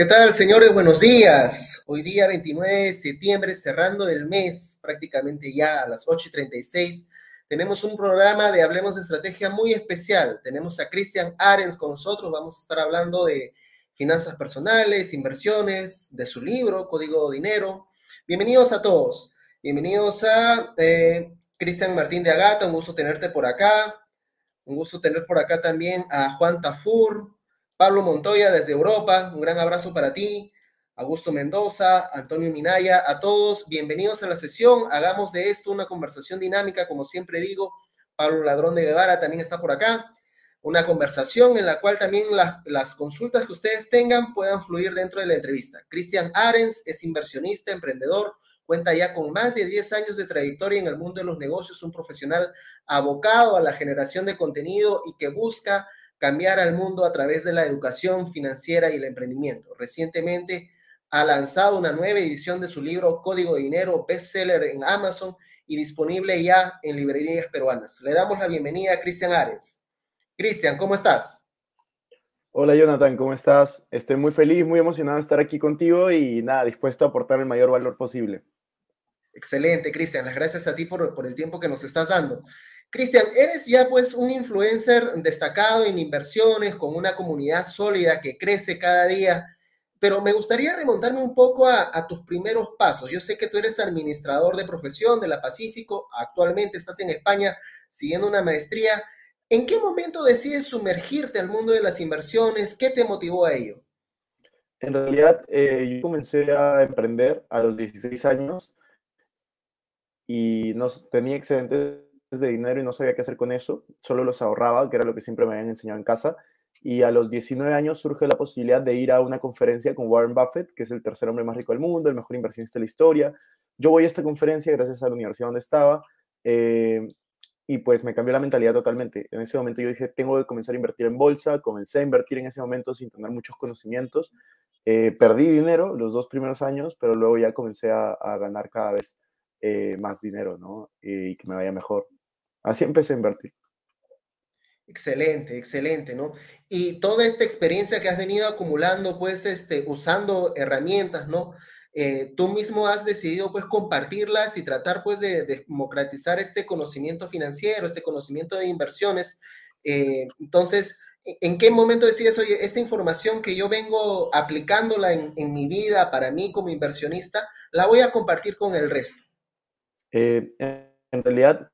[0.00, 0.72] ¿Qué tal, señores?
[0.72, 1.82] Buenos días.
[1.86, 7.06] Hoy día 29 de septiembre, cerrando el mes, prácticamente ya a las 8 y 36,
[7.46, 10.40] tenemos un programa de Hablemos de Estrategia muy especial.
[10.42, 12.32] Tenemos a Cristian Arens con nosotros.
[12.32, 13.52] Vamos a estar hablando de
[13.92, 17.88] finanzas personales, inversiones, de su libro, Código Dinero.
[18.26, 19.34] Bienvenidos a todos.
[19.62, 22.64] Bienvenidos a eh, Cristian Martín de Agata.
[22.64, 24.02] Un gusto tenerte por acá.
[24.64, 27.36] Un gusto tener por acá también a Juan Tafur,
[27.80, 30.52] Pablo Montoya desde Europa, un gran abrazo para ti.
[30.96, 34.92] Augusto Mendoza, Antonio Minaya, a todos, bienvenidos a la sesión.
[34.92, 37.72] Hagamos de esto una conversación dinámica, como siempre digo.
[38.16, 40.12] Pablo Ladrón de Guevara también está por acá.
[40.60, 42.26] Una conversación en la cual también
[42.66, 45.80] las consultas que ustedes tengan puedan fluir dentro de la entrevista.
[45.88, 48.34] Cristian Arens es inversionista, emprendedor,
[48.66, 51.82] cuenta ya con más de 10 años de trayectoria en el mundo de los negocios,
[51.82, 52.52] un profesional
[52.84, 55.88] abocado a la generación de contenido y que busca
[56.20, 59.74] cambiar al mundo a través de la educación financiera y el emprendimiento.
[59.78, 60.70] Recientemente
[61.08, 65.34] ha lanzado una nueva edición de su libro Código de Dinero, bestseller en Amazon
[65.66, 68.00] y disponible ya en librerías peruanas.
[68.02, 69.82] Le damos la bienvenida a Cristian Ares.
[70.36, 71.50] Cristian, ¿cómo estás?
[72.52, 73.88] Hola Jonathan, ¿cómo estás?
[73.90, 77.46] Estoy muy feliz, muy emocionado de estar aquí contigo y nada, dispuesto a aportar el
[77.46, 78.44] mayor valor posible.
[79.32, 80.26] Excelente, Cristian.
[80.26, 82.42] Las gracias a ti por, por el tiempo que nos estás dando.
[82.90, 88.80] Cristian, eres ya pues un influencer destacado en inversiones, con una comunidad sólida que crece
[88.80, 89.46] cada día,
[90.00, 93.10] pero me gustaría remontarme un poco a, tus primeros pasos.
[93.10, 97.56] Yo sé que tú eres administrador de profesión de la Pacífico, actualmente estás en España
[97.88, 98.92] siguiendo una maestría.
[99.48, 102.76] ¿En qué momento decides sumergirte al mundo de las inversiones?
[102.76, 103.82] ¿Qué te motivó a ello?
[104.80, 108.74] En realidad, eh, yo comencé a emprender a los 16 años
[110.26, 114.40] y no tenía excedentes de dinero y no sabía qué hacer con eso, solo los
[114.42, 116.36] ahorraba, que era lo que siempre me habían enseñado en casa.
[116.82, 120.34] Y a los 19 años surge la posibilidad de ir a una conferencia con Warren
[120.34, 122.84] Buffett, que es el tercer hombre más rico del mundo, el mejor inversionista de la
[122.84, 123.34] historia.
[123.76, 126.04] Yo voy a esta conferencia gracias a la universidad donde estaba
[126.44, 127.06] eh,
[127.66, 129.28] y pues me cambió la mentalidad totalmente.
[129.30, 132.38] En ese momento yo dije, tengo que comenzar a invertir en bolsa, comencé a invertir
[132.38, 134.32] en ese momento sin tener muchos conocimientos.
[134.84, 139.18] Eh, perdí dinero los dos primeros años, pero luego ya comencé a, ganar cada vez
[139.60, 140.90] eh, más dinero, ¿no?
[141.00, 142.08] Y que me vaya mejor.
[142.62, 143.52] Así empecé a invertir.
[144.90, 146.32] Excelente, excelente, ¿no?
[146.68, 151.54] Y toda esta experiencia que has venido acumulando, pues, este, usando herramientas, ¿no?
[151.92, 157.86] Eh, tú mismo has decidido, pues, compartirlas y tratar, pues, de, democratizar este conocimiento financiero,
[157.86, 159.40] este conocimiento de inversiones.
[159.84, 165.52] Eh, entonces, ¿en qué momento decides, oye, esta información que yo vengo aplicándola en, en,
[165.52, 169.22] mi vida para mí como inversionista, la voy a compartir con el resto?
[170.10, 171.70] Eh, en realidad,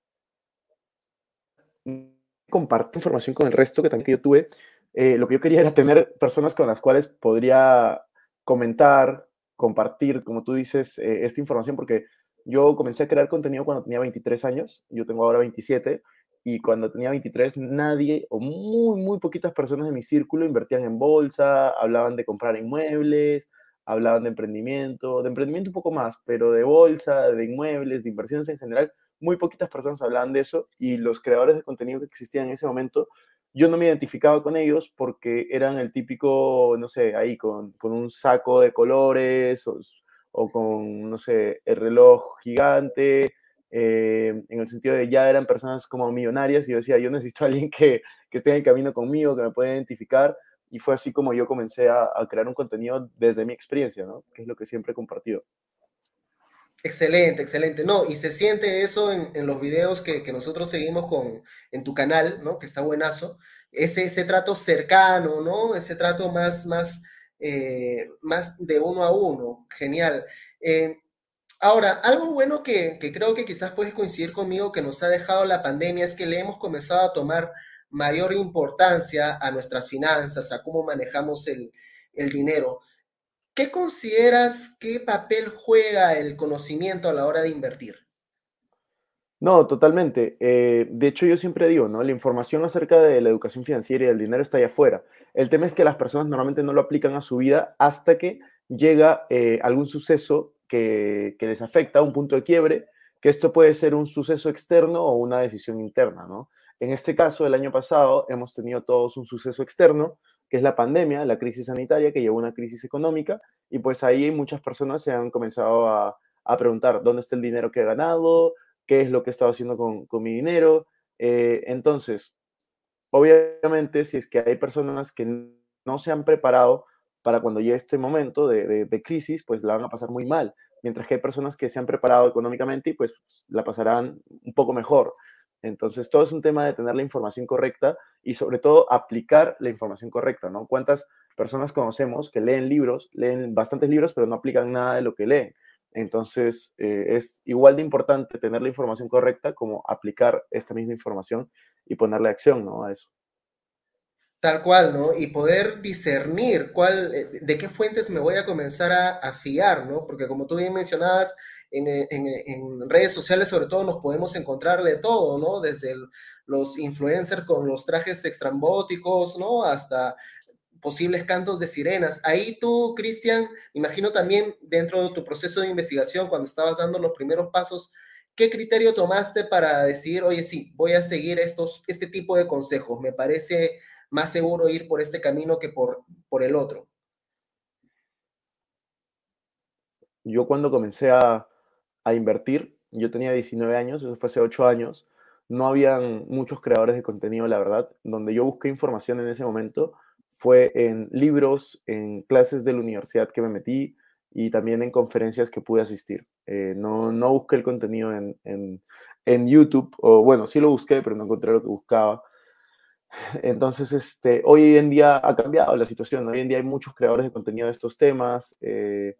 [2.51, 4.49] compartir información con el resto que también que yo tuve.
[4.95, 8.03] Eh, lo que yo quería era tener personas con las cuales podría
[8.45, 12.07] comentar, compartir, como tú dices, eh, esta información, porque
[12.45, 16.03] yo comencé a crear contenido cuando tenía 23 años, yo tengo ahora 27,
[16.49, 20.97] y cuando tenía 23 nadie o muy, muy poquitas personas de mi círculo invertían en
[20.97, 23.51] bolsa, hablaban de comprar inmuebles,
[23.84, 28.49] hablaban de emprendimiento, de emprendimiento un poco más, pero de bolsa, de inmuebles, de inversiones
[28.49, 32.47] en general, muy poquitas personas hablaban de eso y los creadores de contenido que existían
[32.47, 33.09] en ese momento,
[33.54, 37.93] yo no me identificaba con ellos porque eran el típico, no sé, ahí con, con
[37.93, 39.66] un saco de colores
[40.32, 43.34] o, con, no sé, el reloj gigante,
[43.71, 47.44] eh, en el sentido de ya eran personas como millonarias y yo decía, yo necesito
[47.44, 50.37] a alguien que, que esté en el camino conmigo, que me pueda identificar.
[50.71, 54.25] Y fue así como yo comencé a, a crear un contenido desde mi experiencia, ¿no?
[54.34, 55.44] Que es lo que siempre he compartido.
[56.83, 57.85] Excelente, excelente.
[57.85, 61.43] No, y se siente eso en, los videos que, nosotros seguimos con,
[61.73, 62.59] en tu canal, ¿no?
[62.59, 63.39] Que está buenazo.
[63.73, 65.75] Ese, ese trato cercano, ¿no?
[65.75, 67.03] Ese trato más, más,
[67.41, 69.67] eh, más de uno a uno.
[69.77, 70.25] Genial.
[70.61, 70.97] Eh,
[71.61, 75.63] ahora, algo bueno que, creo que quizás puedes coincidir conmigo que nos ha dejado la
[75.63, 77.53] pandemia es que le hemos comenzado a tomar
[77.91, 81.72] mayor importancia a nuestras finanzas, a cómo manejamos el,
[82.15, 82.81] el dinero.
[83.57, 87.97] ¿Qué consideras qué papel juega el conocimiento a la hora de invertir?
[89.41, 90.37] No, totalmente.
[90.41, 92.03] Eh, de hecho, yo siempre digo, ¿no?
[92.03, 95.05] La información acerca de la educación financiera y del dinero está allá afuera.
[95.33, 98.41] El tema es que las personas normalmente no lo aplican a su vida hasta que
[98.69, 102.89] llega eh, algún suceso que, que, les afecta, un punto de quiebre,
[103.23, 106.51] que esto puede ser un suceso externo o una decisión interna, ¿no?
[106.79, 110.77] En este caso, el año pasado hemos tenido todos un suceso externo, que es la
[110.77, 113.41] pandemia, la crisis sanitaria que llevó a una crisis económica,
[113.71, 116.19] y pues ahí muchas personas se han comenzado a,
[116.59, 118.54] preguntar dónde está el dinero que he ganado,
[118.87, 120.87] qué es lo que he estado haciendo con, mi dinero.
[121.19, 122.34] Eh, entonces,
[123.10, 125.25] obviamente, si es que hay personas que
[125.84, 126.84] no se han preparado
[127.22, 130.54] para cuando llegue este momento de, crisis, pues la van a pasar muy mal,
[130.84, 133.15] mientras que hay personas que se han preparado económicamente y pues
[133.48, 135.13] la pasarán un poco mejor.
[135.66, 139.68] Entonces, todo es un tema de tener la información correcta y sobre todo aplicar la
[139.68, 140.66] información correcta, ¿no?
[140.66, 145.15] ¿Cuántas personas conocemos que leen libros, leen bastantes libros, pero no aplican nada de lo
[145.15, 145.54] que leen?
[145.92, 151.51] Entonces, eh, es igual de importante tener la información correcta como aplicar esta misma información
[151.86, 152.84] y ponerle acción, ¿no?
[152.84, 153.09] A eso.
[154.39, 155.16] Tal cual, ¿no?
[155.16, 160.07] Y poder discernir cuál, eh, de qué fuentes me voy a comenzar a, fiar, ¿no?
[160.07, 161.34] Porque como tú bien mencionabas,
[161.71, 165.60] en, en, redes sociales sobre todo nos podemos encontrar de todo, ¿no?
[165.60, 165.95] Desde
[166.47, 169.65] los influencers con los trajes extrambóticos, ¿no?
[169.65, 170.16] Hasta
[170.80, 172.21] posibles cantos de sirenas.
[172.24, 177.13] Ahí tú, Cristian, imagino también dentro de tu proceso de investigación, cuando estabas dando los
[177.13, 177.92] primeros pasos,
[178.34, 183.01] ¿qué criterio tomaste para decir, oye, sí, voy a seguir estos, este tipo de consejos?
[183.01, 183.80] Me parece
[184.10, 186.89] más seguro ir por este camino que por, por el otro.
[190.22, 191.48] Yo cuando comencé a,
[192.07, 195.09] a invertir, yo tenía 19 años, eso fue hace 8 años,
[195.49, 199.93] no habían muchos creadores de contenido, la verdad, donde yo busqué información en ese momento
[200.37, 203.97] fue en libros, en clases de la universidad que me metí
[204.31, 206.27] y también en conferencias que pude asistir.
[206.47, 208.83] Eh, no, no busqué el contenido en, en,
[209.25, 212.23] en, YouTube, o bueno, sí lo busqué, pero no encontré lo que buscaba.
[213.43, 216.29] Entonces, este, hoy en día ha cambiado la situación.
[216.29, 219.17] Hoy en día hay muchos creadores de contenido de estos temas, eh,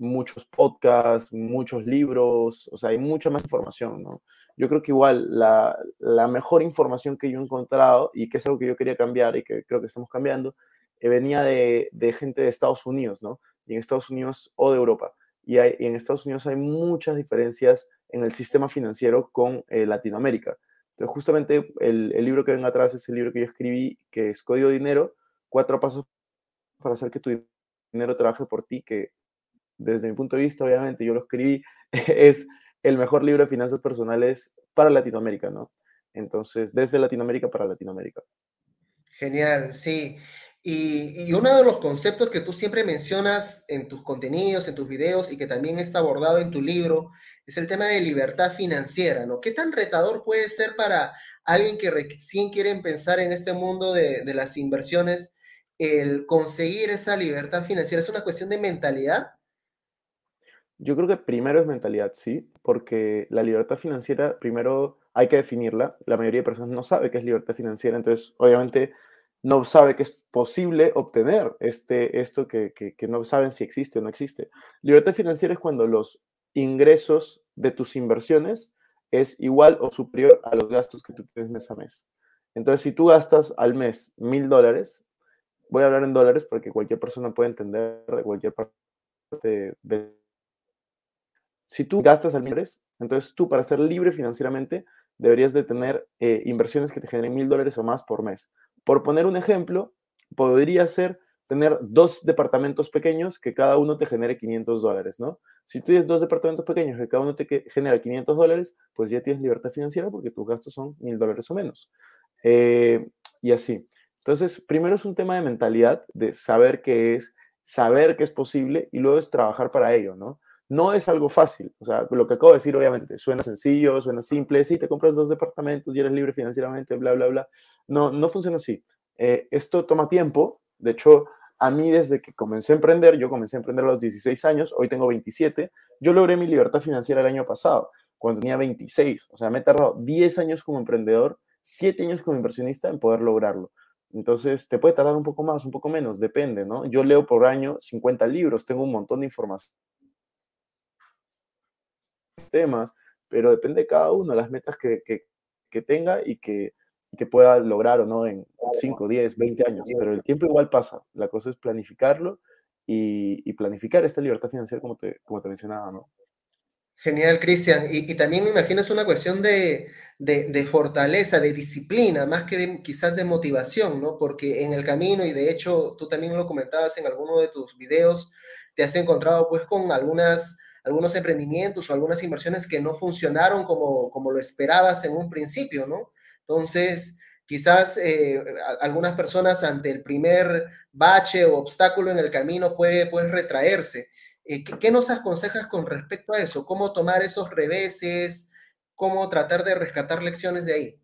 [0.00, 4.22] muchos podcasts, muchos libros, o sea, hay mucha más información, ¿no?
[4.56, 8.46] Yo creo que igual la, la mejor información que yo he encontrado y que es
[8.46, 10.56] algo que yo quería cambiar y que creo que estamos cambiando,
[11.00, 13.40] eh, venía de, de, gente de Estados Unidos, ¿no?
[13.66, 15.12] Y en Estados Unidos o de Europa.
[15.42, 19.84] Y, hay, y en Estados Unidos hay muchas diferencias en el sistema financiero con eh,
[19.84, 20.56] Latinoamérica.
[20.92, 24.30] Entonces, justamente el, el, libro que ven atrás es el libro que yo escribí, que
[24.30, 25.14] es Código Dinero,
[25.48, 26.06] cuatro pasos
[26.78, 27.44] para hacer que tu
[27.92, 29.12] dinero trabaje por ti, que
[29.80, 31.62] desde mi punto de vista, obviamente, yo lo escribí,
[31.92, 32.46] es
[32.82, 35.72] el mejor libro de finanzas personales para Latinoamérica, ¿no?
[36.12, 38.22] Entonces, desde Latinoamérica para Latinoamérica.
[39.12, 40.16] Genial, sí.
[40.62, 45.32] Y, uno de los conceptos que tú siempre mencionas en tus contenidos, en tus videos
[45.32, 47.10] y que también está abordado en tu libro
[47.46, 49.40] es el tema de libertad financiera, ¿no?
[49.40, 54.22] ¿Qué tan retador puede ser para alguien que recién quiere pensar en este mundo de,
[54.24, 55.32] de las inversiones
[55.78, 58.02] el conseguir esa libertad financiera?
[58.02, 59.28] ¿Es una cuestión de mentalidad?
[60.82, 65.98] Yo creo que primero es mentalidad, sí, porque la libertad financiera, primero hay que definirla.
[66.06, 68.94] La mayoría de personas no sabe qué es libertad financiera, entonces obviamente
[69.42, 74.02] no sabe que es posible obtener este, esto que, que, no saben si existe o
[74.02, 74.48] no existe.
[74.80, 76.18] Libertad financiera es cuando los
[76.54, 78.74] ingresos de tus inversiones
[79.10, 82.06] es igual o superior a los gastos que tú tienes mes a mes.
[82.54, 85.04] Entonces, si tú gastas al mes mil dólares,
[85.68, 90.19] voy a hablar en dólares porque cualquier persona puede entender de cualquier parte de...
[91.70, 94.84] Si tú gastas al mes, entonces tú para ser libre financieramente
[95.18, 98.50] deberías de tener eh, inversiones que te generen mil dólares o más por mes.
[98.82, 99.94] Por poner un ejemplo,
[100.34, 105.38] podría ser tener dos departamentos pequeños que cada uno te genere 500 dólares, ¿no?
[105.64, 109.40] Si tienes dos departamentos pequeños que cada uno te genera 500 dólares, pues ya tienes
[109.40, 111.88] libertad financiera porque tus gastos son mil dólares o menos.
[112.42, 113.08] Eh,
[113.42, 113.86] y así.
[114.18, 118.88] Entonces, primero es un tema de mentalidad, de saber qué es, saber que es posible
[118.90, 120.40] y luego es trabajar para ello, ¿no?
[120.70, 124.22] No es algo fácil, o sea, lo que acabo de decir obviamente suena sencillo, suena
[124.22, 127.48] simple, sí, te compras dos departamentos y eres libre financieramente, bla, bla, bla.
[127.88, 128.84] No, no funciona así.
[129.18, 131.24] Eh, esto toma tiempo, de hecho,
[131.58, 134.72] a mí desde que comencé a emprender, yo comencé a emprender a los 16 años,
[134.76, 139.38] hoy tengo 27, yo logré mi libertad financiera el año pasado, cuando tenía 26, o
[139.38, 143.72] sea, me he tardado 10 años como emprendedor, 7 años como inversionista en poder lograrlo.
[144.12, 146.84] Entonces, te puede tardar un poco más, un poco menos, depende, ¿no?
[146.84, 149.74] Yo leo por año 50 libros, tengo un montón de información
[152.50, 152.94] temas,
[153.28, 156.74] pero depende de cada uno, las metas que, que, tenga y que,
[157.16, 159.86] que, pueda lograr o no en 5, 10, 20 años.
[159.98, 161.02] Pero el tiempo igual pasa.
[161.14, 162.40] La cosa es planificarlo
[162.86, 166.10] y, planificar esta libertad financiera como te, como te mencionaba, ¿no?
[166.96, 167.86] Genial, Cristian.
[167.90, 169.88] Y, también me imagino es una cuestión de,
[170.18, 174.18] de, de fortaleza, de disciplina, más que quizás de motivación, ¿no?
[174.18, 177.76] Porque en el camino, y de hecho tú también lo comentabas en alguno de tus
[177.78, 178.30] videos,
[178.74, 184.10] te has encontrado pues con algunas algunos emprendimientos o algunas inversiones que no funcionaron como,
[184.10, 186.12] como lo esperabas en un principio, ¿no?
[186.40, 188.42] Entonces, quizás eh,
[188.80, 194.08] algunas personas ante el primer bache o obstáculo en el camino puede, puede retraerse.
[194.44, 196.64] Eh, ¿qué, ¿Qué nos aconsejas con respecto a eso?
[196.64, 198.50] ¿Cómo tomar esos reveses?
[198.94, 201.00] ¿Cómo tratar de rescatar lecciones de ahí?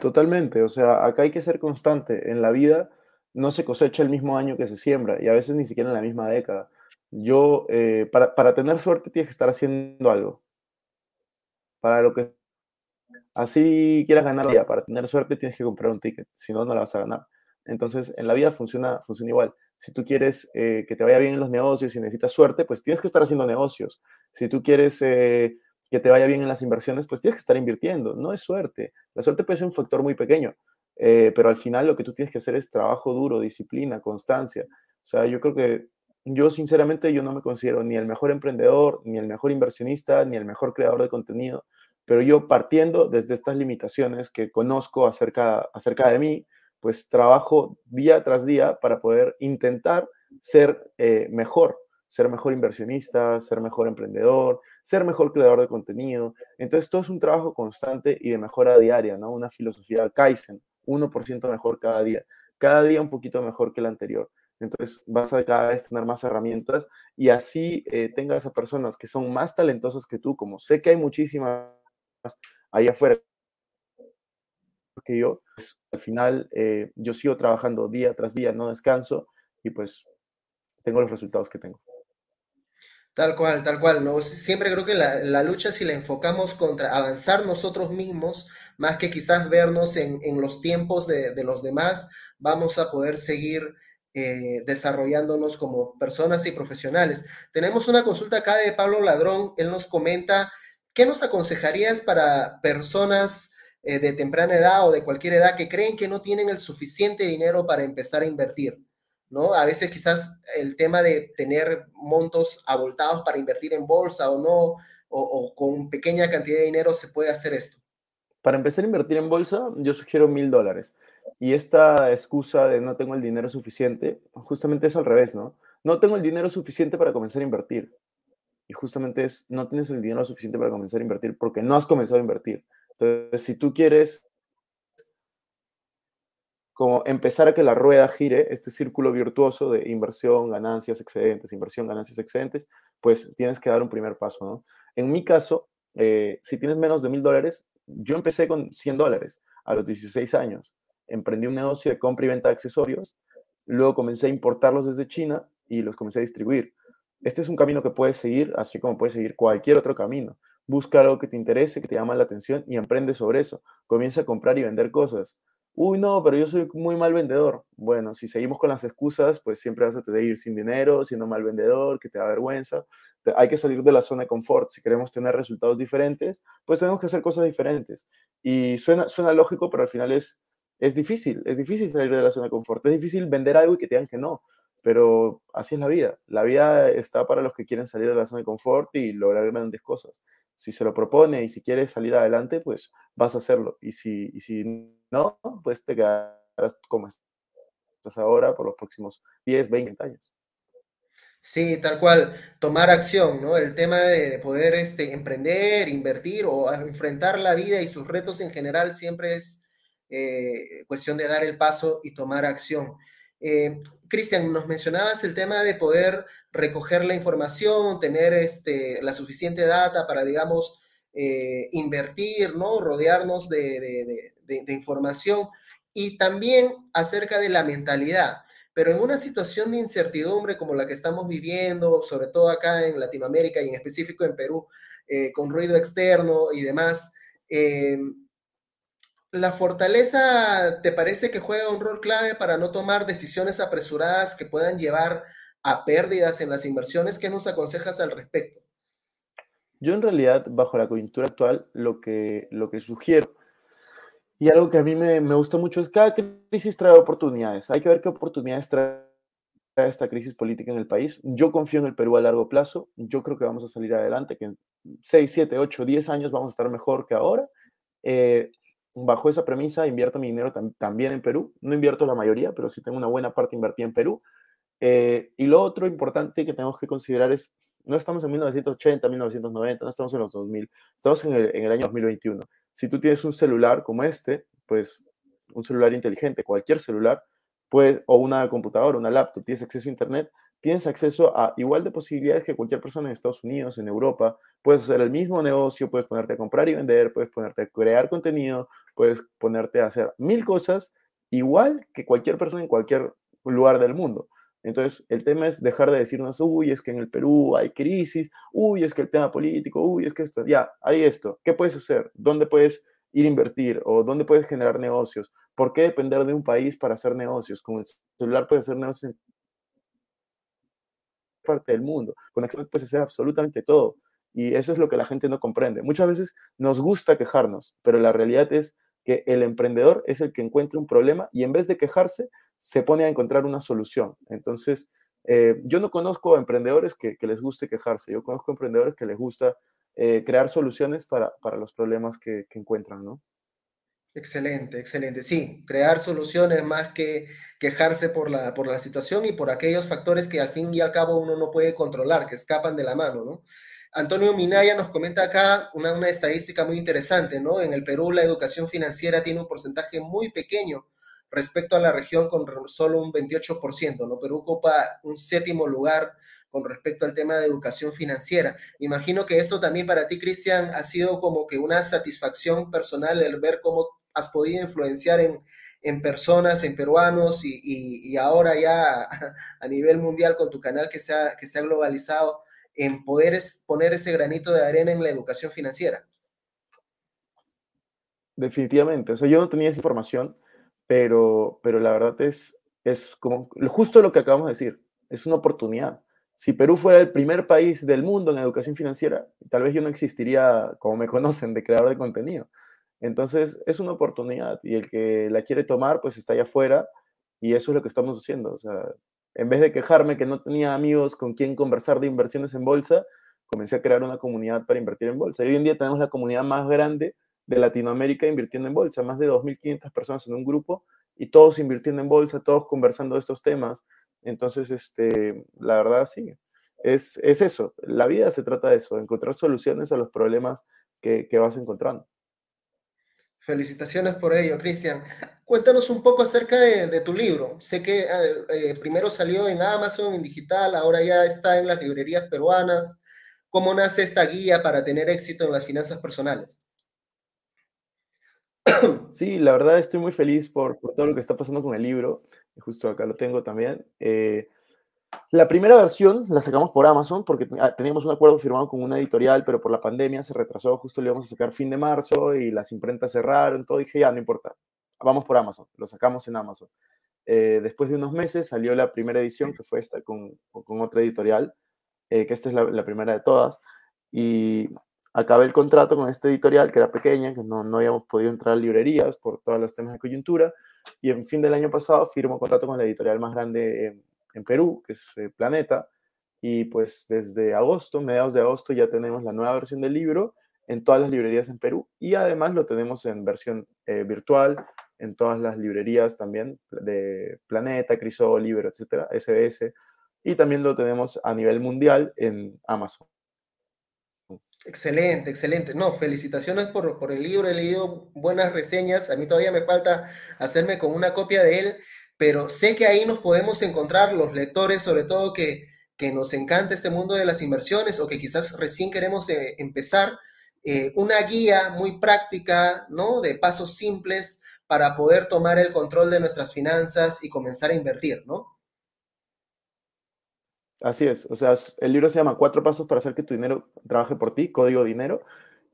[0.00, 2.30] Totalmente, o sea, acá hay que ser constante.
[2.30, 2.90] En la vida
[3.32, 5.94] no se cosecha el mismo año que se siembra y a veces ni siquiera en
[5.94, 6.70] la misma década.
[7.10, 10.42] Yo, eh, para, para, tener suerte tienes que estar haciendo algo.
[11.80, 12.34] Para lo que
[13.34, 16.74] así quieras ganar día, para tener suerte tienes que comprar un ticket, si no, no
[16.74, 17.26] la vas a ganar.
[17.64, 19.54] Entonces, en la vida funciona, funciona igual.
[19.78, 22.82] Si tú quieres eh, que te vaya bien en los negocios y necesitas suerte, pues
[22.82, 24.02] tienes que estar haciendo negocios.
[24.32, 25.58] Si tú quieres eh,
[25.90, 28.16] que te vaya bien en las inversiones, pues tienes que estar invirtiendo.
[28.16, 28.92] No es suerte.
[29.14, 30.54] La suerte puede ser un factor muy pequeño,
[30.96, 34.66] pero al final lo que tú tienes que hacer es trabajo duro, disciplina, constancia.
[34.68, 35.88] O sea, yo creo que
[36.34, 40.36] yo sinceramente yo no me considero ni el mejor emprendedor, ni el mejor inversionista, ni
[40.36, 41.64] el mejor creador de contenido,
[42.04, 46.46] pero yo partiendo desde estas limitaciones que conozco acerca, acerca de mí,
[46.80, 50.08] pues trabajo día tras día para poder intentar
[50.40, 51.76] ser eh, mejor,
[52.08, 56.34] ser mejor inversionista, ser mejor emprendedor, ser mejor creador de contenido.
[56.56, 59.30] Entonces, todo es un trabajo constante y de mejora diaria, ¿no?
[59.30, 62.24] Una filosofía Kaizen, 1% mejor cada día,
[62.56, 64.30] cada día un poquito mejor que el anterior.
[64.60, 66.86] Entonces, vas a cada vez tener más herramientas
[67.16, 70.90] y así eh, tengas a personas que son más talentosas que tú, como sé que
[70.90, 71.68] hay muchísimas
[72.72, 73.20] ahí afuera
[75.04, 79.28] que yo, pues, al final eh, yo sigo trabajando día tras día, no descanso
[79.62, 80.04] y pues
[80.82, 81.80] tengo los resultados que tengo.
[83.14, 84.04] Tal cual, tal cual.
[84.04, 84.20] ¿no?
[84.22, 89.50] Siempre creo que la, lucha, si la enfocamos contra avanzar nosotros mismos, más que quizás
[89.50, 93.74] vernos en, los tiempos de, los demás, vamos a poder seguir
[94.18, 97.24] eh, desarrollándonos como personas y profesionales.
[97.52, 99.54] Tenemos una consulta acá de Pablo Ladrón.
[99.56, 100.52] Él nos comenta,
[100.92, 105.96] ¿qué nos aconsejarías para personas eh, de temprana edad o de cualquier edad que creen
[105.96, 108.78] que no tienen el suficiente dinero para empezar a invertir?
[109.30, 109.54] ¿no?
[109.54, 114.76] A veces quizás el tema de tener montos abultados para invertir en bolsa o no,
[115.10, 117.78] o, con pequeña cantidad de dinero se puede hacer esto.
[118.42, 120.94] Para empezar a invertir en bolsa, yo sugiero mil dólares.
[121.38, 125.56] Y esta excusa de no tengo el dinero suficiente, justamente es al revés, ¿no?
[125.84, 127.94] No tengo el dinero suficiente para comenzar a invertir.
[128.66, 131.86] Y justamente es, no tienes el dinero suficiente para comenzar a invertir porque no has
[131.86, 132.64] comenzado a invertir.
[132.90, 134.22] Entonces, si tú quieres
[136.78, 141.88] como empezar a que la rueda gire, este círculo virtuoso de inversión, ganancias, excedentes, inversión,
[141.88, 142.68] ganancias, excedentes,
[143.00, 144.62] pues tienes que dar un primer paso, ¿no?
[144.94, 149.42] En mi caso, eh, si tienes menos de mil dólares, yo empecé con 100 dólares
[149.64, 150.77] a los 16 años.
[151.08, 153.16] Emprendí un negocio de compra y venta de accesorios,
[153.66, 156.74] luego comencé a importarlos desde China y los comencé a distribuir.
[157.22, 160.38] Este es un camino que puedes seguir, así como puedes seguir cualquier otro camino.
[160.66, 163.62] Busca algo que te interese, que te llama la atención y emprende sobre eso.
[163.86, 165.38] Comienza a comprar y vender cosas
[165.80, 167.64] uy, no, pero yo soy muy mal vendedor.
[167.76, 171.04] Bueno, si seguimos con las excusas, pues siempre vas a tener que ir sin dinero,
[171.04, 172.84] siendo mal vendedor, que te da vergüenza.
[173.36, 174.70] Hay que salir de la zona de confort.
[174.72, 178.08] Si queremos tener resultados diferentes, pues tenemos que hacer cosas diferentes.
[178.42, 180.40] Y suena, suena lógico, pero al final es,
[180.78, 181.42] es difícil.
[181.46, 182.84] Es difícil salir de la zona de confort.
[182.86, 184.42] Es difícil vender algo y que te digan que no.
[184.82, 186.18] Pero así es la vida.
[186.26, 189.50] La vida está para los que quieren salir de la zona de confort y lograr
[189.50, 190.20] grandes cosas
[190.58, 193.78] si se lo propone y si quieres salir adelante, pues vas a hacerlo.
[193.80, 194.64] Y si, y si
[195.10, 200.32] no, pues te quedarás como estás ahora por los próximos 10, 20 años.
[201.40, 203.56] Sí, tal cual, tomar acción, ¿no?
[203.56, 208.50] El tema de poder este, emprender, invertir o enfrentar la vida y sus retos en
[208.50, 209.62] general siempre es
[210.10, 212.96] eh, cuestión de dar el paso y tomar acción.
[213.40, 219.66] Eh, Cristian, nos mencionabas el tema de poder recoger la información, tener este, la suficiente
[219.66, 220.78] data para, digamos,
[221.12, 222.80] eh, invertir, ¿no?
[222.80, 224.32] Rodearnos de,
[224.68, 225.48] información
[225.92, 228.38] y también acerca de la mentalidad.
[228.72, 232.98] Pero en una situación de incertidumbre como la que estamos viviendo, sobre todo acá en
[232.98, 234.68] Latinoamérica y en específico en Perú,
[235.08, 237.12] eh, con ruido externo y demás,
[239.30, 244.46] ¿La fortaleza te parece que juega un rol clave para no tomar decisiones apresuradas que
[244.46, 245.24] puedan llevar
[245.62, 247.18] a pérdidas en las inversiones?
[247.18, 248.60] ¿Qué nos aconsejas al respecto?
[249.80, 253.34] Yo en realidad, bajo la coyuntura actual, lo que, lo que sugiero,
[254.38, 257.70] y algo que a mí me, me gusta mucho es cada crisis trae oportunidades.
[257.70, 259.02] Hay que ver qué oportunidades trae
[259.76, 261.20] esta crisis política en el país.
[261.22, 262.88] Yo confío en el Perú a largo plazo.
[262.96, 264.58] Yo creo que vamos a salir adelante, que en
[265.02, 267.48] 6, 7, 8, 10 años vamos a estar mejor que ahora.
[268.02, 268.52] Eh,
[269.04, 271.52] bajo esa premisa invierto mi dinero también en Perú.
[271.60, 274.22] No invierto la mayoría, pero sí tengo una buena parte invertida en Perú.
[274.80, 277.52] Eh, y lo otro importante que tenemos que considerar es,
[277.84, 281.72] no estamos en 1980, 1990, no estamos en los 2000, estamos en el, en el
[281.72, 282.44] año 2021.
[282.72, 285.04] Si tú tienes un celular como este, pues
[285.54, 287.22] un celular inteligente, cualquier celular,
[287.68, 291.90] puede, o una computadora, una laptop, tienes acceso a Internet, tienes acceso a igual de
[291.90, 294.36] posibilidades que cualquier persona en Estados Unidos, en Europa.
[294.62, 298.08] Puedes hacer el mismo negocio, puedes ponerte a comprar y vender, puedes ponerte a crear
[298.08, 300.92] contenido, puedes ponerte a hacer mil cosas
[301.30, 303.14] igual que cualquier persona en cualquier
[303.44, 304.28] lugar del mundo.
[304.64, 308.28] Entonces, el tema es dejar de decirnos, uy, es que en el Perú hay crisis,
[308.52, 311.76] uy, es que el tema político, uy, es que esto, ya, hay esto, ¿qué puedes
[311.76, 312.10] hacer?
[312.14, 315.32] ¿Dónde puedes ir a invertir o dónde puedes generar negocios?
[315.54, 317.62] ¿Por qué depender de un país para hacer negocios?
[317.62, 317.84] Con el
[318.18, 319.18] celular puedes hacer negocios en
[321.44, 323.94] parte del mundo, con Excel puedes hacer absolutamente todo.
[324.34, 325.82] Y eso es lo que la gente no comprende.
[325.82, 328.76] Muchas veces nos gusta quejarnos, pero la realidad es
[329.08, 332.82] que el emprendedor es el que encuentra un problema y en vez de quejarse, se
[332.82, 334.16] pone a encontrar una solución.
[334.28, 334.86] Entonces,
[335.24, 339.56] eh, yo no conozco emprendedores que, les guste quejarse, yo conozco emprendedores que les gusta
[339.96, 343.22] eh, crear soluciones para, los problemas que, encuentran, ¿no?
[344.12, 345.22] Excelente, excelente.
[345.22, 350.28] Sí, crear soluciones más que quejarse por la, por la situación y por aquellos factores
[350.28, 353.24] que al fin y al cabo uno no puede controlar, que escapan de la mano,
[353.24, 353.42] ¿no?
[353.92, 357.60] Antonio Minaya nos comenta acá una, una estadística muy interesante, ¿no?
[357.60, 360.86] En el Perú la educación financiera tiene un porcentaje muy pequeño
[361.30, 364.18] respecto a la región con solo un 28%, ¿no?
[364.18, 366.12] Perú ocupa un séptimo lugar
[366.50, 368.56] con respecto al tema de educación financiera.
[368.78, 373.38] Imagino que esto también para ti, Cristian, ha sido como que una satisfacción personal el
[373.40, 379.08] ver cómo has podido influenciar en, personas, en peruanos y, ahora ya
[379.60, 382.42] a, nivel mundial con tu canal que se ha, que se ha globalizado,
[382.78, 386.08] en poder poner ese granito de arena en la educación financiera.
[388.36, 390.34] Definitivamente, o sea, yo no tenía esa información
[390.88, 395.36] pero, pero la verdad es, es como justo lo que acabamos de decir, es una
[395.36, 396.00] oportunidad.
[396.34, 399.88] Si Perú fuera el primer país del mundo en educación financiera, tal vez yo no
[399.88, 402.48] existiría, como me conocen, de creador de contenido.
[403.00, 406.88] Entonces, es una oportunidad y el que la quiere tomar, pues está allá afuera
[407.40, 408.52] y eso es lo que estamos haciendo.
[408.54, 408.90] O sea,
[409.38, 413.06] en vez de quejarme que no tenía amigos con quien conversar de inversiones en bolsa,
[413.46, 415.44] comencé a crear una comunidad para invertir en bolsa.
[415.44, 417.14] Y hoy en día tenemos la comunidad más grande
[417.46, 420.84] de Latinoamérica invirtiendo en bolsa, más de 2.500 personas en un grupo
[421.16, 423.78] y todos invirtiendo en bolsa, todos conversando de estos temas.
[424.22, 426.36] Entonces, este, la verdad sí,
[426.82, 430.64] es, es eso, la vida se trata de eso, de encontrar soluciones a los problemas
[431.00, 432.08] que, vas encontrando.
[433.48, 435.02] Felicitaciones por ello, Cristian.
[435.42, 437.58] Cuéntanos un poco acerca de, tu libro.
[437.58, 438.08] Sé que eh,
[438.50, 443.02] eh, primero salió en Amazon, en digital, ahora ya está en las librerías peruanas.
[443.48, 446.60] ¿Cómo nace esta guía para tener éxito en las finanzas personales?
[449.10, 452.24] Sí, la verdad estoy muy feliz por, todo lo que está pasando con el libro.
[452.58, 453.86] Justo acá lo tengo también.
[453.98, 454.50] Eh,
[455.30, 458.98] la primera versión la sacamos por Amazon porque ah, teníamos un acuerdo firmado con una
[458.98, 462.34] editorial, pero por la pandemia se retrasó, justo lo íbamos a sacar fin de marzo
[462.34, 463.78] y las imprentas cerraron, todo.
[463.78, 464.54] dije, ya, no importa,
[465.00, 466.68] vamos por Amazon, lo sacamos en Amazon.
[467.26, 471.02] Eh, después de unos meses salió la primera edición, que fue esta con, con otra
[471.02, 471.54] editorial,
[472.08, 473.60] eh, que esta es la, la, primera de todas.
[474.10, 474.70] Y
[475.12, 478.54] acabé el contrato con esta editorial que era pequeña, que no, no habíamos podido entrar
[478.54, 480.54] a librerías por todos los temas de coyuntura,
[481.02, 484.07] y en fin del año pasado firmo contrato con la editorial más grande en,
[484.44, 485.88] Perú, que es eh, Planeta,
[486.40, 490.34] y pues desde agosto, mediados de agosto, ya tenemos la nueva versión del libro
[490.66, 494.66] en todas las librerías en Perú, y además lo tenemos en versión eh, virtual,
[494.98, 499.72] en todas las librerías también de Planeta, Crisol, Libro, etcétera, SBS,
[500.24, 503.08] y también lo tenemos a nivel mundial en Amazon.
[504.64, 505.74] Excelente, excelente.
[505.74, 507.48] No, felicitaciones por, por, el libro.
[507.48, 509.08] He leído buenas reseñas.
[509.08, 511.76] A mí todavía me falta hacerme con una copia de él,
[512.18, 516.74] pero sé que ahí nos podemos encontrar los lectores, sobre todo que, que nos encanta
[516.74, 520.18] este mundo de las inversiones o que quizás recién queremos eh, empezar,
[520.64, 523.20] eh, una guía muy práctica, ¿no?
[523.20, 528.24] De pasos simples para poder tomar el control de nuestras finanzas y comenzar a invertir,
[528.26, 528.46] ¿no?
[530.80, 533.68] Así es, o sea, el libro se llama Cuatro pasos para hacer que tu dinero
[533.88, 535.24] trabaje por ti, código dinero,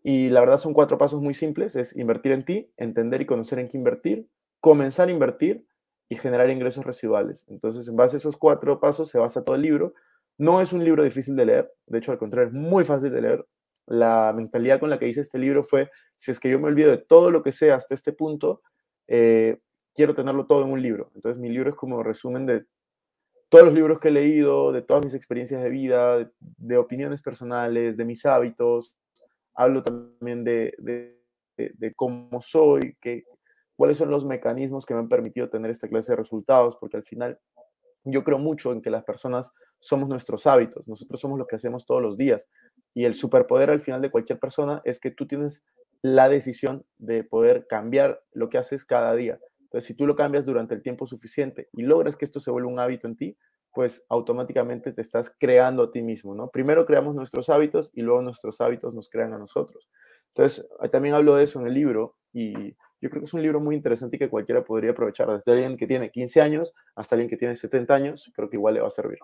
[0.03, 3.59] y la verdad son cuatro pasos muy simples, es invertir en ti, entender y conocer
[3.59, 4.29] en qué invertir,
[4.61, 5.67] comenzar a invertir
[6.09, 7.47] y generar ingresos residuales.
[7.49, 9.95] Entonces, en base a esos cuatro pasos se basa todo el libro.
[10.39, 13.23] No es un libro difícil de leer, de hecho, al contrario, es muy fácil de
[13.23, 13.47] leer.
[13.87, 16.91] La mentalidad con la que hice este libro fue, si es que yo me olvido
[16.91, 18.63] de todo lo que sé hasta este punto,
[19.07, 19.59] eh,
[19.95, 21.11] quiero tenerlo todo en un libro.
[21.15, 22.65] Entonces, mi libro es como resumen de
[23.49, 27.97] todos los libros que he leído, de todas mis experiencias de vida, de, opiniones personales,
[27.97, 28.93] de mis hábitos.
[29.55, 30.75] Hablo también de,
[31.57, 33.23] de, cómo soy, que,
[33.77, 37.05] cuáles son los mecanismos que me han permitido tener esta clase de resultados, porque al
[37.05, 37.39] final
[38.05, 41.87] yo creo mucho en que las personas somos nuestros hábitos, nosotros somos lo que hacemos
[41.87, 42.49] todos los días.
[42.95, 45.65] Y el superpoder al final de cualquier persona es que tú tienes
[46.03, 49.39] la decisión de poder cambiar lo que haces cada día.
[49.61, 52.71] Entonces, si tú lo cambias durante el tiempo suficiente y logras que esto se vuelva
[52.71, 53.37] un hábito en ti,
[53.73, 56.49] pues automáticamente te estás creando a ti mismo, ¿no?
[56.49, 59.91] Primero creamos nuestros hábitos y luego nuestros hábitos nos crean a nosotros.
[60.29, 63.61] Entonces, también hablo de eso en el libro y yo creo que es un libro
[63.61, 67.29] muy interesante y que cualquiera podría aprovechar, desde alguien que tiene 15 años hasta alguien
[67.29, 69.19] que tiene 70 años, creo que igual le va a servir.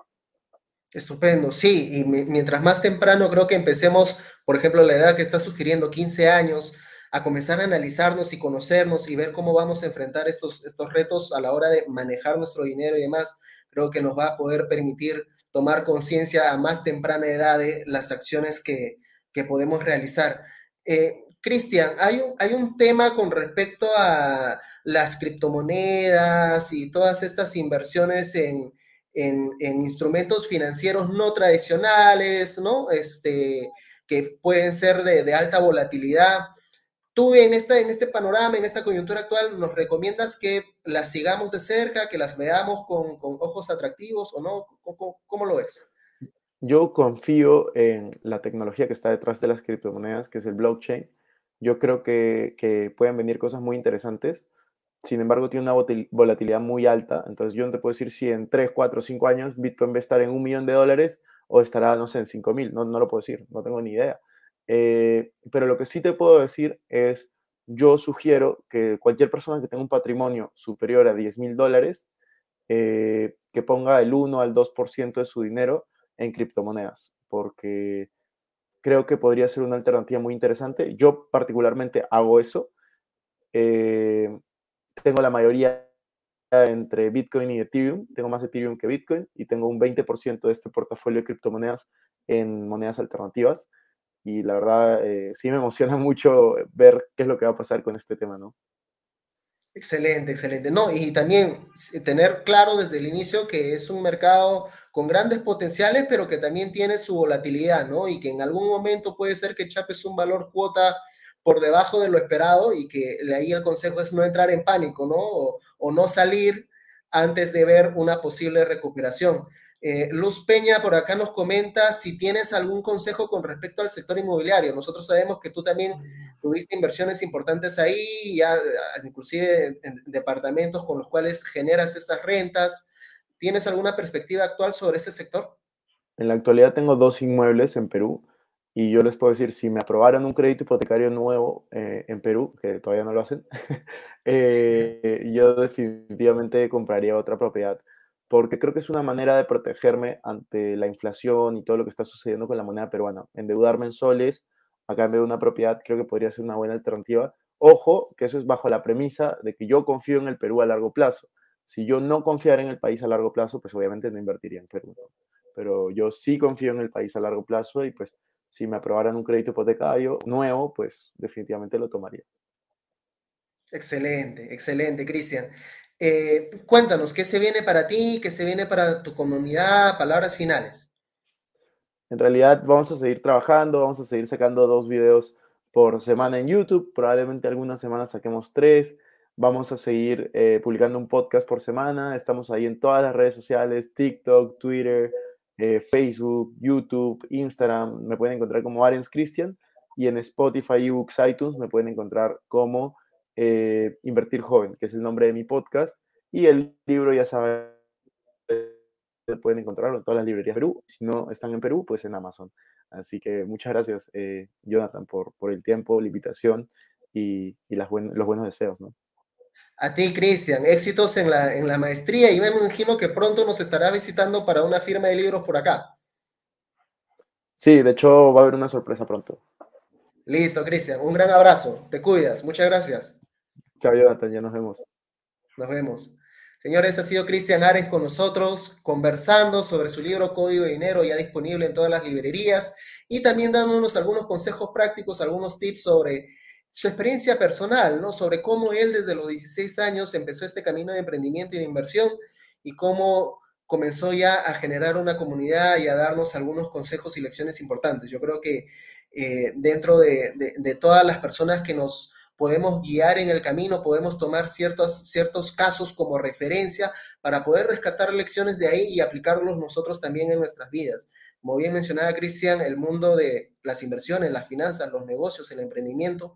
[0.93, 5.41] Estupendo, sí, y mientras más temprano creo que empecemos, por ejemplo, la edad que está
[5.41, 6.75] sugiriendo, 15 años,
[7.11, 11.33] a comenzar a analizarnos y conocernos y ver cómo vamos a enfrentar estos, estos retos
[11.33, 13.35] a la hora de manejar nuestro dinero y demás,
[13.71, 18.13] creo que nos va a poder permitir tomar conciencia a más temprana edad de las
[18.13, 18.99] acciones que,
[19.33, 20.43] que podemos realizar.
[20.85, 27.57] Eh, Cristian, hay un, hay un tema con respecto a las criptomonedas y todas estas
[27.57, 28.73] inversiones en,
[29.15, 32.91] en, instrumentos financieros no tradicionales, ¿no?
[32.91, 33.71] Este,
[34.07, 36.49] que pueden ser de, de alta volatilidad.
[37.13, 41.51] Tú en, esta, en este panorama, en esta coyuntura actual, ¿nos recomiendas que las sigamos
[41.51, 44.67] de cerca, que las veamos con, con ojos atractivos o no?
[44.83, 45.85] ¿Cómo, cómo lo ves?
[46.61, 51.11] Yo confío en la tecnología que está detrás de las criptomonedas, que es el blockchain.
[51.61, 54.47] Yo creo que, que pueden venir cosas muy interesantes.
[55.03, 57.25] Sin embargo, tiene una volatilidad muy alta.
[57.27, 59.99] Entonces, yo no te puedo decir si en 3, 4, 5 años Bitcoin va a
[59.99, 62.73] estar en un millón de dólares o estará, no sé, en 5 mil.
[62.75, 64.21] No, no lo puedo decir, no tengo ni idea.
[64.67, 67.33] Eh, pero lo que sí te puedo decir es,
[67.67, 72.09] yo sugiero que cualquier persona que tenga un patrimonio superior a 10 mil dólares,
[72.69, 78.11] eh, que ponga el 1 al 2% de su dinero en criptomonedas, porque
[78.81, 80.95] creo que podría ser una alternativa muy interesante.
[80.97, 82.71] Yo particularmente hago eso.
[83.53, 84.39] Eh,
[85.03, 85.87] tengo la mayoría
[86.51, 88.07] entre Bitcoin y Ethereum.
[88.15, 91.89] Tengo más Ethereum que Bitcoin y tengo un 20% de este portafolio de criptomonedas
[92.27, 93.69] en monedas alternativas.
[94.25, 97.57] Y la verdad, eh, sí me emociona mucho ver qué es lo que va a
[97.57, 98.55] pasar con este tema, ¿no?
[99.75, 100.71] Excelente, excelente.
[100.71, 101.69] No, y también
[102.05, 106.73] tener claro desde el inicio que es un mercado con grandes potenciales, pero que también
[106.73, 108.09] tiene su volatilidad, ¿no?
[108.09, 110.97] Y que en algún momento puede ser que chapes un valor cuota
[111.45, 115.07] por debajo de lo esperado y que ahí el consejo es no entrar en pánico,
[115.07, 115.15] ¿no?
[115.17, 116.69] O, o no salir
[117.13, 119.47] antes de ver una posible recuperación.
[119.83, 124.19] Eh, Luz Peña por acá nos comenta si tienes algún consejo con respecto al sector
[124.19, 124.75] inmobiliario.
[124.75, 125.95] Nosotros sabemos que tú también
[126.41, 128.59] tuviste inversiones importantes ahí, ya
[129.05, 132.87] inclusive en departamentos con los cuales generas esas rentas.
[133.39, 135.57] ¿Tienes alguna perspectiva actual sobre ese sector?
[136.19, 138.23] En la actualidad tengo dos inmuebles en Perú
[138.75, 142.55] y yo les puedo decir, si me aprobaran un crédito hipotecario nuevo eh, en Perú,
[142.61, 143.47] que todavía no lo hacen,
[144.27, 147.81] eh, yo definitivamente compraría otra propiedad
[148.31, 151.91] porque creo que es una manera de protegerme ante la inflación y todo lo que
[151.91, 153.25] está sucediendo con la moneda peruana.
[153.35, 154.47] Endeudarme en soles
[154.87, 157.35] a cambio de una propiedad creo que podría ser una buena alternativa.
[157.59, 160.67] Ojo, que eso es bajo la premisa de que yo confío en el Perú a
[160.67, 161.29] largo plazo.
[161.65, 164.69] Si yo no confiara en el país a largo plazo, pues obviamente no invertiría en
[164.69, 164.95] Perú.
[165.57, 168.17] Pero yo sí confío en el país a largo plazo y pues
[168.49, 172.23] si me aprobaran un crédito hipotecario nuevo, pues definitivamente lo tomaría.
[173.73, 175.47] Excelente, excelente, Cristian.
[176.03, 178.21] Eh, cuéntanos, ¿qué se viene para ti?
[178.23, 179.99] ¿Qué se viene para tu comunidad?
[179.99, 180.91] Palabras finales.
[182.09, 185.37] En realidad vamos a seguir trabajando, vamos a seguir sacando dos videos
[185.73, 188.97] por semana en YouTube, probablemente algunas semanas saquemos tres,
[189.37, 193.35] vamos a seguir eh, publicando un podcast por semana, estamos ahí en todas las redes
[193.35, 195.13] sociales, TikTok, Twitter,
[195.59, 199.57] eh, Facebook, YouTube, Instagram, me pueden encontrar como Arens Christian
[199.97, 202.97] y en Spotify, eBooks, iTunes me pueden encontrar como
[203.43, 205.97] eh, Invertir Joven, que es el nombre de mi podcast.
[206.31, 207.71] Y el libro, ya saben,
[209.41, 210.85] pueden encontrarlo en todas las librerías de Perú.
[210.87, 212.53] Si no están en Perú, pues en Amazon.
[212.91, 216.69] Así que muchas gracias, eh, Jonathan, por, por el tiempo, la invitación
[217.15, 218.79] y, y las los buenos deseos.
[218.79, 218.95] ¿no?
[219.79, 223.59] A ti, Cristian, éxitos en la, en la maestría y me imagino que pronto nos
[223.59, 225.97] estará visitando para una firma de libros por acá.
[227.57, 229.47] Sí, de hecho va a haber una sorpresa pronto.
[230.27, 233.20] Listo, Cristian, un gran abrazo, te cuidas, muchas gracias.
[233.81, 234.85] Chao, Jonathan, ya nos vemos.
[235.57, 236.15] Nos vemos.
[236.59, 241.17] Señores, ha sido Cristian Ares con nosotros conversando sobre su libro Código de Dinero, ya
[241.17, 242.75] disponible en todas las librerías,
[243.09, 246.29] y también dándonos algunos consejos prácticos, algunos tips sobre
[246.71, 248.13] su experiencia personal, ¿no?
[248.13, 252.11] Sobre cómo él desde los 16 años empezó este camino de emprendimiento y de inversión
[252.63, 257.63] y cómo comenzó ya a generar una comunidad y a darnos algunos consejos y lecciones
[257.63, 258.11] importantes.
[258.11, 258.67] Yo creo que
[259.11, 264.17] eh, dentro de, de todas las personas que nos podemos guiar en el camino, podemos
[264.17, 270.01] tomar ciertos, ciertos casos como referencia para poder rescatar lecciones de ahí y aplicarlos nosotros
[270.01, 271.07] también en nuestras vidas.
[271.43, 276.35] Como bien mencionaba Cristian, el mundo de las inversiones, las finanzas, los negocios, el emprendimiento,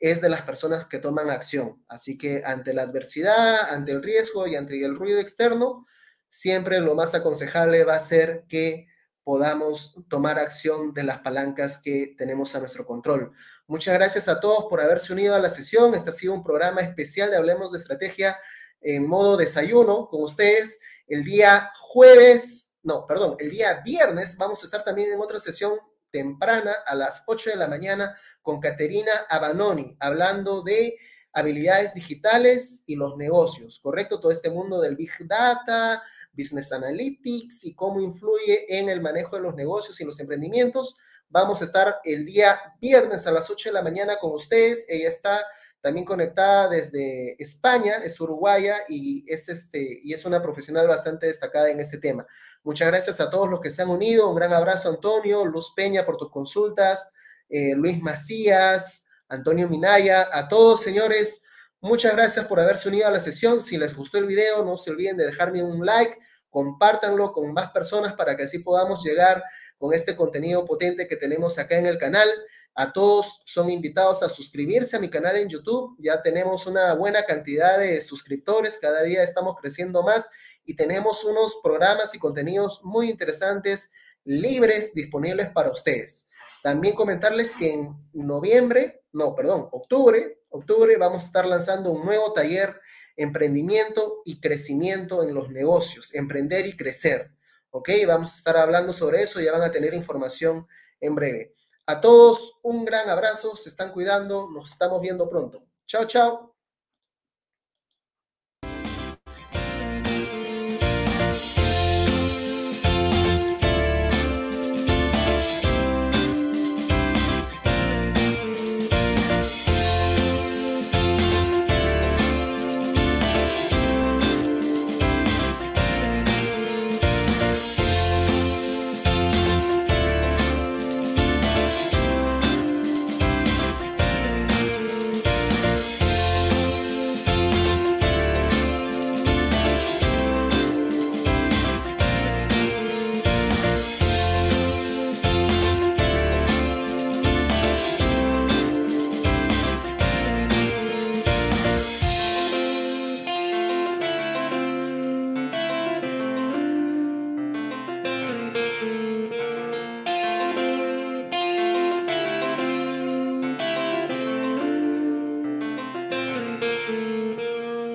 [0.00, 1.84] es de las personas que toman acción.
[1.86, 5.86] Así que ante la adversidad, ante el riesgo y ante el ruido externo,
[6.28, 8.88] siempre lo más aconsejable va a ser que
[9.22, 13.32] podamos tomar acción de las palancas que tenemos a nuestro control.
[13.66, 15.94] Muchas gracias a todos por haberse unido a la sesión.
[15.94, 18.36] Este ha sido un programa especial de Hablemos de Estrategia
[18.82, 20.78] en modo desayuno con ustedes.
[21.06, 25.78] El día jueves, no, perdón, el día viernes vamos a estar también en otra sesión
[26.10, 30.98] temprana a las 8 de la mañana con Caterina Abanoni, hablando de
[31.32, 34.20] habilidades digitales y los negocios, ¿correcto?
[34.20, 36.02] Todo este mundo del Big Data,
[36.34, 40.98] Business Analytics y cómo influye en el manejo de los negocios y los emprendimientos.
[41.34, 44.86] Vamos a estar el día viernes a las 8 de la mañana con ustedes.
[44.88, 45.44] Ella está
[45.80, 51.70] también conectada desde España, es uruguaya y es, este, y es una profesional bastante destacada
[51.70, 52.24] en ese tema.
[52.62, 54.28] Muchas gracias a todos los que se han unido.
[54.28, 57.10] Un gran abrazo, Antonio, Luz Peña, por tus consultas,
[57.48, 61.42] eh, Luis Macías, Antonio Minaya, a todos, señores.
[61.80, 63.60] Muchas gracias por haberse unido a la sesión.
[63.60, 66.16] Si les gustó el video, no se olviden de dejarme un like,
[66.48, 69.42] compártanlo con más personas para que así podamos llegar
[69.84, 72.26] con este contenido potente que tenemos acá en el canal.
[72.74, 75.94] A todos son invitados a suscribirse a mi canal en YouTube.
[75.98, 80.30] Ya tenemos una buena cantidad de suscriptores, cada día estamos creciendo más
[80.64, 83.92] y tenemos unos programas y contenidos muy interesantes,
[84.24, 86.30] libres, disponibles para ustedes.
[86.62, 92.32] También comentarles que en noviembre, no, perdón, octubre, octubre vamos a estar lanzando un nuevo
[92.32, 92.80] taller
[93.18, 97.33] emprendimiento y crecimiento en los negocios, emprender y crecer.
[97.76, 97.90] ¿Ok?
[98.06, 100.68] Vamos a estar hablando sobre eso, ya van a tener información
[101.00, 101.56] en breve.
[101.86, 105.66] A todos un gran abrazo, se están cuidando, nos estamos viendo pronto.
[105.84, 106.53] Chao, chao.